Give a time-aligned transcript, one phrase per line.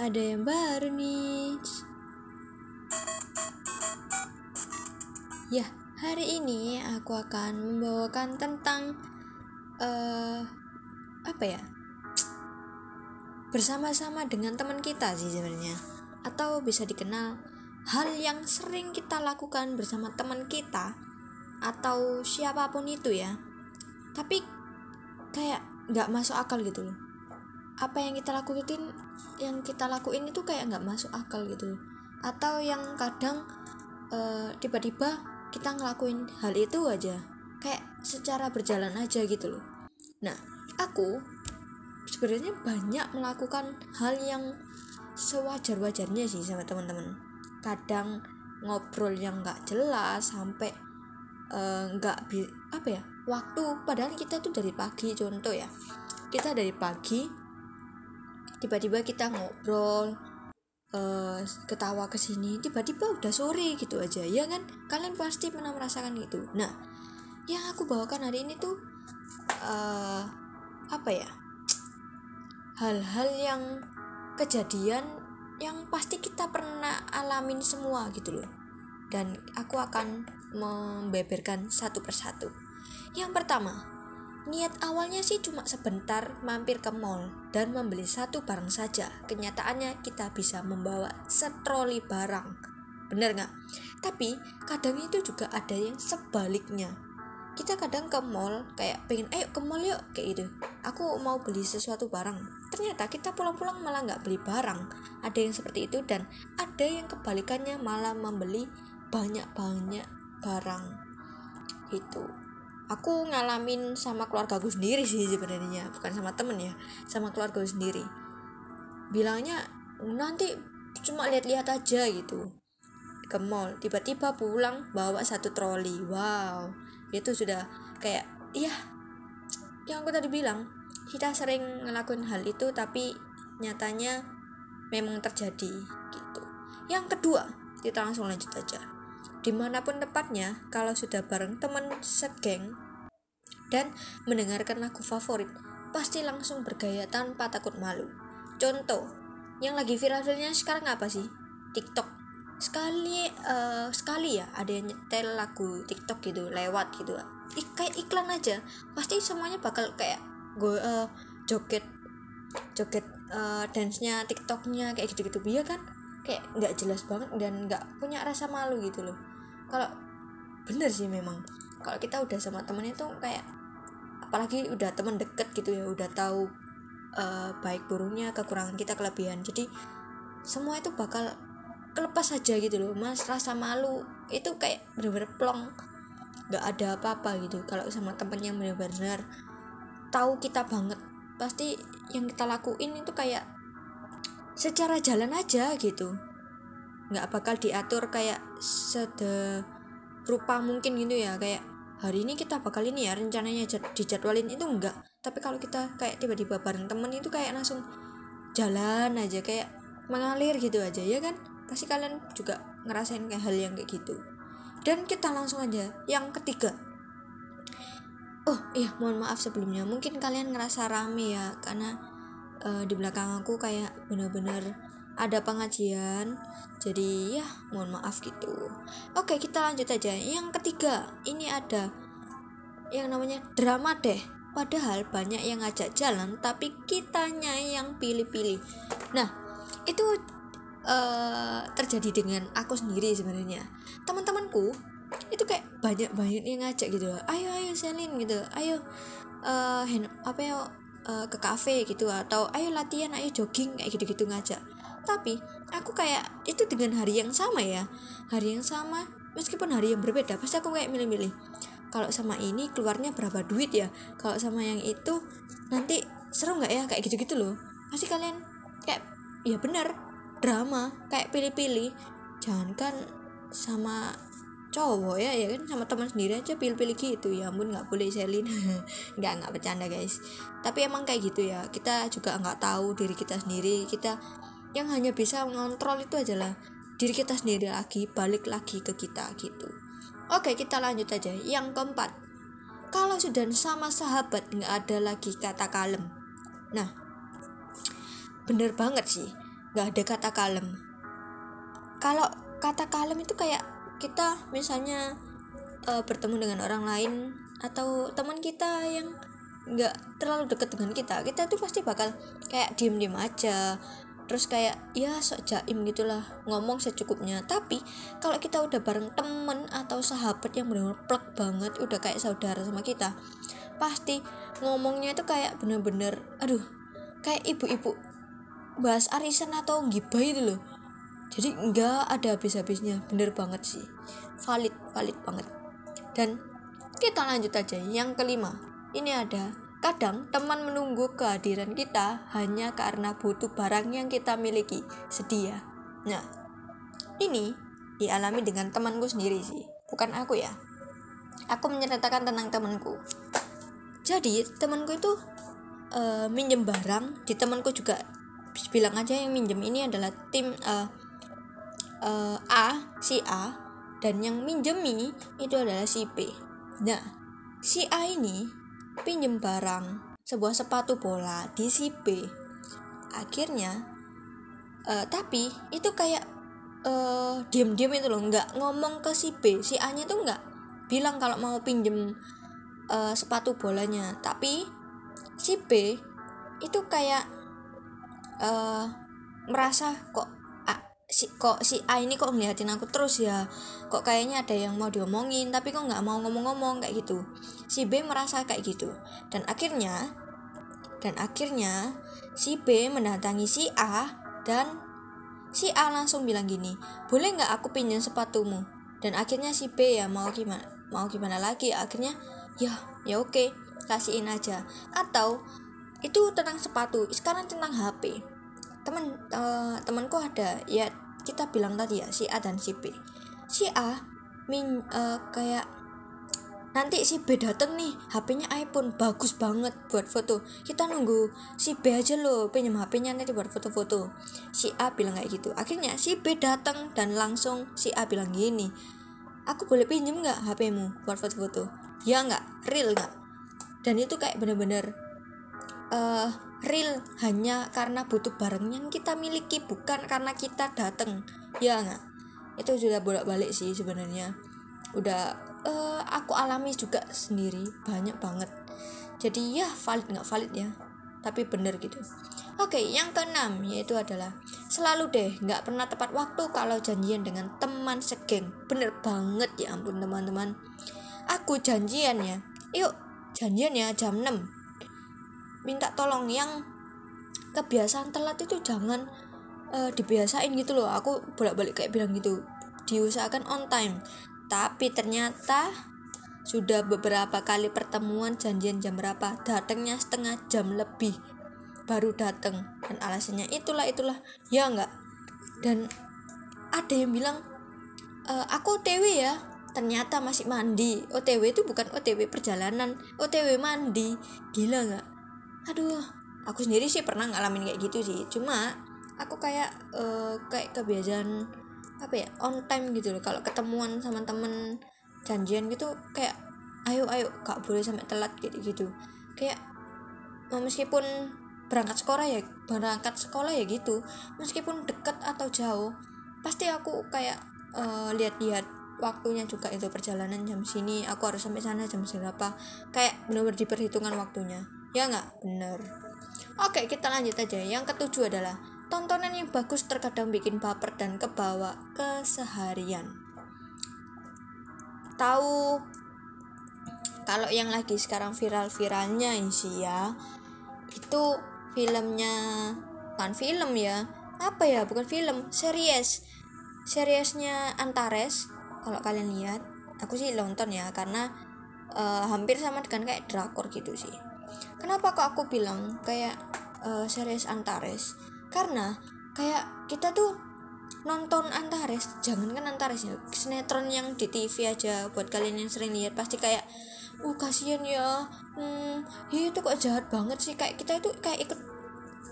[0.00, 1.60] ada yang baru nih.
[5.52, 5.68] Ya,
[6.00, 8.96] hari ini aku akan membawakan tentang
[9.76, 10.40] uh,
[11.28, 11.60] apa ya?
[13.52, 15.76] Bersama-sama dengan teman kita sih sebenarnya.
[16.24, 17.36] Atau bisa dikenal
[17.92, 20.96] hal yang sering kita lakukan bersama teman kita
[21.60, 23.36] atau siapa pun itu ya.
[24.16, 24.40] Tapi
[25.36, 25.60] kayak
[25.92, 27.09] nggak masuk akal gitu loh
[27.80, 28.92] apa yang kita lakuin
[29.40, 31.80] yang kita lakuin itu kayak nggak masuk akal gitu.
[32.20, 33.48] Atau yang kadang
[34.12, 35.16] uh, tiba-tiba
[35.48, 37.16] kita ngelakuin hal itu aja.
[37.60, 39.64] Kayak secara berjalan aja gitu loh.
[40.20, 40.36] Nah
[40.76, 41.24] aku
[42.04, 44.52] sebenarnya banyak melakukan hal yang
[45.16, 47.16] sewajar-wajarnya sih sama teman-teman.
[47.64, 48.20] Kadang
[48.60, 50.72] ngobrol yang nggak jelas sampai
[51.52, 53.64] eh, nggak uh, apa ya waktu.
[53.88, 55.68] Padahal kita tuh dari pagi contoh ya.
[56.28, 57.39] Kita dari pagi
[58.60, 60.14] tiba-tiba kita ngobrol
[60.92, 64.62] uh, ketawa ke sini tiba-tiba udah sore gitu aja ya kan?
[64.86, 66.46] Kalian pasti pernah merasakan gitu.
[66.54, 66.70] Nah
[67.48, 68.76] yang aku bawakan hari ini tuh
[69.64, 70.22] uh,
[70.92, 71.28] apa ya?
[72.78, 73.62] Hal-hal yang
[74.40, 75.04] kejadian
[75.60, 78.48] yang pasti kita pernah alamin semua gitu loh.
[79.10, 82.48] Dan aku akan membeberkan satu persatu.
[83.12, 83.89] Yang pertama
[84.50, 89.06] Niat awalnya sih cuma sebentar mampir ke mall dan membeli satu barang saja.
[89.30, 92.58] Kenyataannya kita bisa membawa setroli barang.
[93.14, 93.52] Bener nggak?
[94.02, 94.34] Tapi
[94.66, 96.90] kadang itu juga ada yang sebaliknya.
[97.54, 100.50] Kita kadang ke mall kayak pengen ayo ke mall yuk kayak gitu.
[100.82, 102.74] Aku mau beli sesuatu barang.
[102.74, 104.80] Ternyata kita pulang-pulang malah nggak beli barang.
[105.22, 106.26] Ada yang seperti itu dan
[106.58, 108.66] ada yang kebalikannya malah membeli
[109.14, 110.10] banyak-banyak
[110.42, 110.84] barang.
[111.94, 112.49] Itu
[112.90, 116.74] aku ngalamin sama keluarga gue sendiri sih sebenarnya bukan sama temen ya
[117.06, 118.02] sama keluarga gue sendiri.
[119.14, 119.62] Bilangnya
[120.02, 120.50] nanti
[121.06, 122.50] cuma lihat-lihat aja gitu.
[123.30, 126.02] Ke mall tiba-tiba pulang bawa satu troli.
[126.02, 126.74] Wow
[127.14, 127.66] itu sudah
[128.02, 128.70] kayak iya
[129.86, 130.66] yang aku tadi bilang
[131.10, 133.14] kita sering ngelakuin hal itu tapi
[133.62, 134.22] nyatanya
[134.90, 135.74] memang terjadi
[136.10, 136.42] gitu.
[136.90, 137.46] Yang kedua
[137.86, 138.99] kita langsung lanjut aja
[139.40, 142.76] di mana pun tempatnya kalau sudah bareng temen segeng
[143.72, 143.88] dan
[144.28, 145.48] mendengarkan lagu favorit
[145.90, 148.06] pasti langsung bergaya tanpa takut malu.
[148.60, 149.08] Contoh
[149.64, 151.24] yang lagi viralnya sekarang apa sih?
[151.72, 152.06] TikTok.
[152.60, 157.16] Sekali uh, sekali ya ada yang nyetel lagu TikTok gitu lewat gitu.
[157.56, 158.60] Ik kayak iklan aja.
[158.92, 160.20] Pasti semuanya bakal kayak
[160.60, 161.08] gue uh,
[161.48, 161.82] joget
[162.74, 165.40] joget uh, dance-nya TikToknya kayak gitu-gitu.
[165.40, 165.80] Biar kan?
[166.20, 169.29] Kayak nggak jelas banget dan nggak punya rasa malu gitu loh
[169.70, 169.88] kalau
[170.66, 171.40] bener sih memang.
[171.80, 173.46] Kalau kita udah sama temen itu kayak
[174.20, 176.46] apalagi udah temen deket gitu ya udah tahu
[177.16, 179.40] uh, baik buruknya kekurangan kita kelebihan.
[179.40, 179.70] Jadi
[180.44, 181.32] semua itu bakal
[181.96, 182.92] kelepas saja gitu loh.
[182.92, 185.72] Mas rasa malu itu kayak bener-bener plong.
[186.52, 187.64] Nggak ada apa-apa gitu.
[187.64, 189.24] Kalau sama temen yang benar-benar
[190.10, 190.98] tahu kita banget
[191.38, 191.78] pasti
[192.12, 193.46] yang kita lakuin itu kayak
[194.58, 196.18] secara jalan aja gitu
[197.10, 199.66] nggak bakal diatur kayak sede
[200.24, 201.62] rupa mungkin gitu ya kayak
[202.00, 206.62] hari ini kita bakal ini ya rencananya dijadwalin itu enggak tapi kalau kita kayak tiba-tiba
[206.62, 207.84] bareng temen itu kayak langsung
[208.56, 209.68] jalan aja kayak
[210.10, 211.38] mengalir gitu aja ya kan?
[211.70, 214.18] Pasti kalian juga ngerasain kayak hal yang kayak gitu.
[214.82, 216.74] Dan kita langsung aja yang ketiga.
[218.48, 219.86] Oh iya mohon maaf sebelumnya.
[219.86, 221.94] Mungkin kalian ngerasa rame ya karena
[222.66, 224.74] uh, di belakang aku kayak bener-bener
[225.20, 226.40] ada pengajian
[226.80, 228.72] jadi ya mohon maaf gitu.
[229.12, 230.16] Oke kita lanjut aja.
[230.16, 231.92] Yang ketiga ini ada
[232.88, 234.18] yang namanya drama deh.
[234.56, 238.58] Padahal banyak yang ngajak jalan tapi kitanya yang pilih-pilih.
[239.12, 239.28] Nah
[239.84, 240.02] itu
[240.88, 243.60] uh, terjadi dengan aku sendiri sebenarnya.
[244.08, 244.72] Teman-temanku
[245.28, 247.12] itu kayak banyak banyak yang ngajak gitu.
[247.28, 248.40] Ayo ayo Selin gitu.
[248.56, 248.80] Ayo
[249.44, 249.84] uh,
[250.24, 250.64] apa ya
[251.04, 252.08] uh, ke kafe gitu.
[252.08, 254.64] Atau ayo latihan ayo jogging kayak gitu-gitu ngajak
[255.04, 257.86] tapi aku kayak itu dengan hari yang sama ya.
[258.28, 261.32] Hari yang sama meskipun hari yang berbeda pasti aku kayak milih-milih.
[261.90, 263.90] Kalau sama ini keluarnya berapa duit ya?
[264.14, 265.22] Kalau sama yang itu
[265.74, 266.82] nanti seru nggak ya?
[266.86, 267.58] Kayak gitu-gitu loh.
[267.90, 268.38] Pasti kalian
[268.86, 269.02] kayak
[269.42, 269.90] ya bener
[270.38, 271.90] drama kayak pilih-pilih.
[272.38, 272.94] Jangan kan
[273.50, 274.14] sama
[274.70, 275.66] cowok ya ya kan?
[275.66, 277.34] Sama teman sendiri aja pilih-pilih gitu.
[277.34, 278.46] Ya ampun nggak boleh selin
[279.18, 280.22] nggak nggak bercanda guys.
[280.62, 281.66] Tapi emang kayak gitu ya.
[281.74, 283.82] Kita juga nggak tahu diri kita sendiri.
[283.90, 284.14] Kita
[284.76, 286.54] yang hanya bisa mengontrol itu adalah
[287.00, 289.68] diri kita sendiri lagi balik lagi ke kita gitu.
[290.30, 291.32] Oke kita lanjut aja.
[291.32, 292.10] Yang keempat
[292.90, 296.06] kalau sudah sama sahabat nggak ada lagi kata kalem.
[296.76, 296.92] Nah
[298.46, 299.28] bener banget sih
[299.74, 300.66] nggak ada kata kalem.
[301.98, 302.26] Kalau
[302.60, 303.64] kata kalem itu kayak
[304.00, 305.16] kita misalnya
[305.88, 307.12] uh, bertemu dengan orang lain
[307.60, 309.12] atau teman kita yang
[309.70, 312.10] nggak terlalu dekat dengan kita kita tuh pasti bakal
[312.48, 313.76] kayak diem diem aja
[314.30, 316.22] terus kayak ya sok jaim gitulah.
[316.46, 317.42] Ngomong secukupnya.
[317.42, 317.82] Tapi
[318.22, 322.86] kalau kita udah bareng temen atau sahabat yang benar-benar plek banget udah kayak saudara sama
[322.86, 323.18] kita
[323.82, 324.22] pasti
[324.62, 326.60] ngomongnya itu kayak bener-bener aduh
[327.24, 327.96] kayak ibu-ibu
[328.78, 330.62] bahas arisan atau gibah itu loh.
[331.34, 333.02] Jadi nggak ada habis-habisnya.
[333.10, 333.84] Bener banget sih.
[334.46, 335.46] Valid valid banget.
[336.14, 336.38] Dan
[337.02, 337.82] kita lanjut aja.
[337.82, 338.54] Yang kelima
[338.94, 345.64] ini ada Kadang teman menunggu kehadiran kita hanya karena butuh barang yang kita miliki, sedia.
[346.04, 346.20] Nah,
[347.16, 347.56] ini
[347.96, 350.52] dialami dengan temanku sendiri sih, bukan aku ya.
[351.48, 353.00] Aku menceritakan tentang temanku.
[354.04, 355.16] Jadi temanku itu
[355.96, 357.96] uh, minjem barang, di temanku juga
[358.68, 360.92] bilang aja yang minjem ini adalah tim uh,
[362.04, 363.56] uh, A, si A,
[364.04, 365.08] dan yang minjemi
[365.40, 366.28] itu adalah si B.
[366.84, 367.00] Nah,
[367.64, 368.59] si A ini
[369.02, 372.22] pinjem barang sebuah sepatu bola di si B.
[373.14, 373.82] Akhirnya
[374.86, 376.22] uh, tapi itu kayak
[376.86, 379.60] uh, diem-diem itu loh nggak ngomong ke si B.
[379.60, 380.40] Si A nya tuh nggak
[380.86, 382.14] bilang kalau mau pinjem
[382.90, 384.16] uh, sepatu bolanya.
[384.22, 384.66] Tapi
[385.34, 385.98] si B
[386.60, 387.24] itu kayak
[388.38, 388.86] uh,
[389.48, 390.39] merasa kok
[391.20, 393.44] si kok si A ini kok ngeliatin aku terus ya?
[393.92, 397.28] Kok kayaknya ada yang mau diomongin tapi kok nggak mau ngomong-ngomong kayak gitu.
[397.68, 398.88] Si B merasa kayak gitu.
[399.28, 400.16] Dan akhirnya
[401.04, 401.92] dan akhirnya
[402.32, 404.08] si B mendatangi si A
[404.48, 404.80] dan
[405.52, 406.76] si A langsung bilang gini
[407.12, 408.64] boleh nggak aku pinjam sepatumu?
[409.04, 411.76] Dan akhirnya si B ya mau gimana mau gimana lagi?
[411.76, 412.16] Akhirnya
[412.56, 412.72] ya
[413.04, 413.52] ya oke
[413.84, 414.64] kasihin aja.
[414.96, 415.44] Atau
[416.00, 418.24] itu tentang sepatu sekarang tentang HP
[418.80, 420.88] temen uh, temanku ada ya
[421.30, 422.90] kita bilang tadi ya si A dan si B.
[423.46, 424.02] Si A
[424.50, 425.66] min uh, kayak
[426.70, 430.42] nanti si B dateng nih HP-nya iPhone bagus banget buat foto.
[430.66, 434.10] Kita nunggu si B aja loh pinjam HP-nya nanti buat foto-foto.
[434.50, 435.50] Si A bilang kayak gitu.
[435.54, 438.98] Akhirnya si B datang dan langsung si A bilang gini
[439.50, 441.66] aku boleh pinjem nggak HP-mu buat foto-foto?
[442.06, 443.12] Ya nggak real nggak.
[443.82, 444.92] Dan itu kayak bener-bener
[445.90, 446.30] uh,
[446.60, 451.24] real hanya karena butuh barang yang kita miliki bukan karena kita datang
[451.60, 452.02] ya nggak?
[452.60, 454.36] Itu sudah bolak-balik sih sebenarnya.
[454.92, 458.50] Udah uh, aku alami juga sendiri banyak banget.
[459.20, 460.68] Jadi ya valid nggak valid ya
[461.20, 462.00] tapi bener gitu.
[462.60, 464.36] Oke yang keenam yaitu adalah
[464.68, 468.52] selalu deh nggak pernah tepat waktu kalau janjian dengan teman segeng.
[468.68, 470.56] Bener banget ya ampun teman-teman.
[471.28, 472.44] Aku janjian ya.
[472.76, 472.92] Yuk
[473.32, 474.59] janjian ya jam 6
[475.64, 476.64] minta tolong yang
[477.52, 479.10] kebiasaan telat itu jangan
[479.74, 480.90] uh, dibiasain gitu loh.
[480.90, 482.44] Aku bolak-balik kayak bilang gitu
[482.86, 484.02] diusahakan on time.
[484.50, 485.70] Tapi ternyata
[486.42, 491.14] sudah beberapa kali pertemuan janjian jam berapa datangnya setengah jam lebih
[491.84, 494.18] baru datang dan alasannya itulah itulah.
[494.50, 494.90] Ya enggak
[495.60, 495.86] dan
[496.72, 497.44] ada yang bilang
[498.26, 499.34] e, aku OTW ya.
[499.70, 500.98] Ternyata masih mandi.
[501.14, 502.98] OTW itu bukan OTW perjalanan.
[503.22, 504.18] OTW mandi.
[504.50, 505.19] Gila nggak
[505.68, 506.00] aduh
[506.48, 508.20] aku sendiri sih pernah ngalamin kayak gitu sih.
[508.32, 508.72] Cuma
[509.20, 511.44] aku kayak uh, kayak kebiasaan
[512.00, 513.20] apa ya on time gitu loh.
[513.20, 514.80] Kalau ketemuan sama temen
[515.26, 516.32] janjian gitu kayak
[516.88, 518.86] ayo ayo gak boleh sampai telat gitu gitu.
[519.36, 519.60] Kayak
[520.50, 521.04] meskipun
[521.70, 524.02] berangkat sekolah ya berangkat sekolah ya gitu
[524.42, 525.94] meskipun deket atau jauh
[526.42, 527.38] pasti aku kayak
[527.78, 528.66] uh, lihat-lihat
[528.98, 532.58] waktunya juga itu perjalanan jam sini aku harus sampai sana jam berapa.
[532.90, 535.44] Kayak benar-benar diperhitungkan waktunya ya nggak?
[535.44, 535.78] Bener.
[536.60, 537.58] Oke kita lanjut aja.
[537.60, 538.58] Yang ketujuh adalah
[538.90, 543.06] tontonan yang bagus terkadang bikin baper dan kebawa keseharian.
[545.14, 545.78] Tahu
[547.22, 550.16] kalau yang lagi sekarang viral-viralnya sih ya
[550.90, 551.22] itu
[551.78, 552.34] filmnya
[553.14, 554.10] kan film ya
[554.42, 556.26] apa ya bukan film series.
[556.80, 558.50] Seriesnya Antares
[558.82, 559.62] kalau kalian lihat
[560.00, 561.28] aku sih nonton ya karena
[561.92, 564.29] uh, hampir sama dengan kayak drakor gitu sih
[564.80, 566.34] kenapa kok aku bilang kayak
[566.82, 568.16] uh, series Antares?
[568.48, 568.96] Karena
[569.36, 570.34] kayak kita tuh
[571.06, 575.96] nonton Antares jangan kan Antares ya sinetron yang di TV aja buat kalian yang sering
[575.96, 576.60] lihat pasti kayak
[577.24, 580.54] uh kasihan ya hmm ya itu kok jahat banget sih.
[580.56, 581.60] Kayak kita itu kayak ikut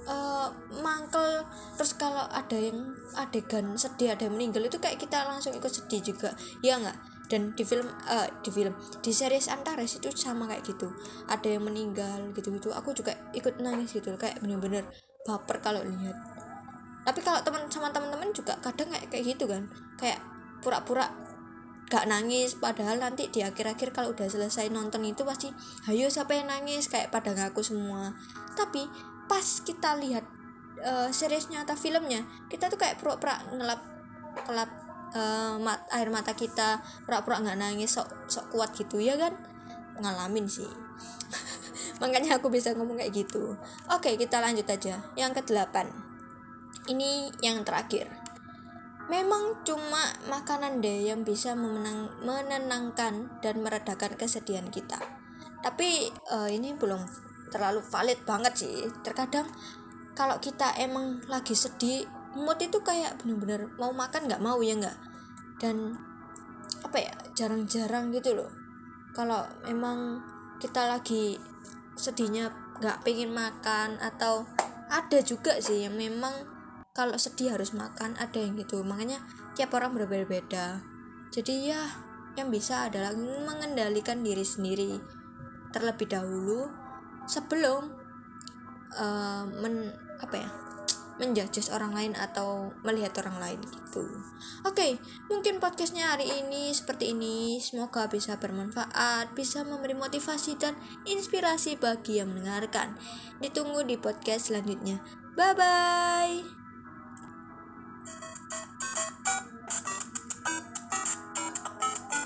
[0.09, 0.49] uh,
[0.81, 1.45] mangkel
[1.76, 6.00] terus kalau ada yang adegan sedih ada yang meninggal itu kayak kita langsung ikut sedih
[6.02, 6.33] juga.
[6.64, 6.97] Ya nggak
[7.28, 8.73] dan di film uh, di film
[9.04, 10.88] di series Antares itu sama kayak gitu.
[11.28, 14.88] Ada yang meninggal gitu gitu aku juga ikut nangis gitu kayak bener-bener
[15.28, 16.16] baper kalau lihat.
[17.04, 19.68] Tapi kalau teman sama teman-teman juga kadang kayak kayak gitu kan.
[20.00, 20.20] Kayak
[20.64, 21.08] pura-pura
[21.88, 22.56] gak nangis.
[22.56, 25.49] Padahal nanti di akhir-akhir kalau udah selesai nonton itu pasti
[25.88, 26.88] hayo siapa yang nangis?
[26.88, 28.12] Kayak pada ngaku semua.
[28.56, 28.88] Tapi
[29.28, 30.25] pas kita lihat
[30.85, 33.80] uh, seriesnya atau filmnya kita tuh kayak pura-pura ngelap
[34.49, 39.32] ngelap uh, mat, air mata kita pura-pura nggak nangis sok sok kuat gitu ya kan?
[40.00, 40.68] Ngalamin sih.
[42.00, 43.56] Makanya aku bisa ngomong kayak gitu.
[43.92, 45.00] Oke kita lanjut aja.
[45.14, 46.08] Yang ke delapan
[46.88, 48.08] ini yang terakhir.
[49.08, 55.00] Memang cuma makanan deh yang bisa memenang, menenangkan dan meredakan kesedihan kita.
[55.64, 57.00] Tapi uh, ini belum
[57.48, 58.84] terlalu valid banget sih.
[59.00, 59.48] Terkadang
[60.12, 62.04] kalau kita emang lagi sedih,
[62.37, 64.99] mood itu kayak bener-bener mau makan nggak mau ya nggak.
[65.62, 65.97] Dan
[66.85, 68.50] apa ya jarang-jarang gitu loh.
[69.16, 70.20] Kalau emang
[70.58, 71.38] kita lagi
[71.99, 74.47] sedihnya nggak pengen makan atau
[74.88, 76.32] ada juga sih yang memang
[76.94, 79.23] kalau sedih harus makan ada yang gitu makanya
[79.58, 80.82] tiap orang berbeda-beda
[81.35, 81.82] jadi ya
[82.38, 84.99] yang bisa adalah mengendalikan diri sendiri
[85.75, 86.70] terlebih dahulu
[87.26, 87.92] sebelum
[88.94, 89.90] uh, men
[90.23, 90.50] apa ya
[91.18, 94.06] menjudge orang lain atau melihat orang lain gitu.
[94.64, 94.92] Oke, okay,
[95.26, 97.58] mungkin podcastnya hari ini seperti ini.
[97.58, 102.94] Semoga bisa bermanfaat, bisa memberi motivasi dan inspirasi bagi yang mendengarkan.
[103.42, 105.02] Ditunggu di podcast selanjutnya.
[105.34, 106.58] Bye bye.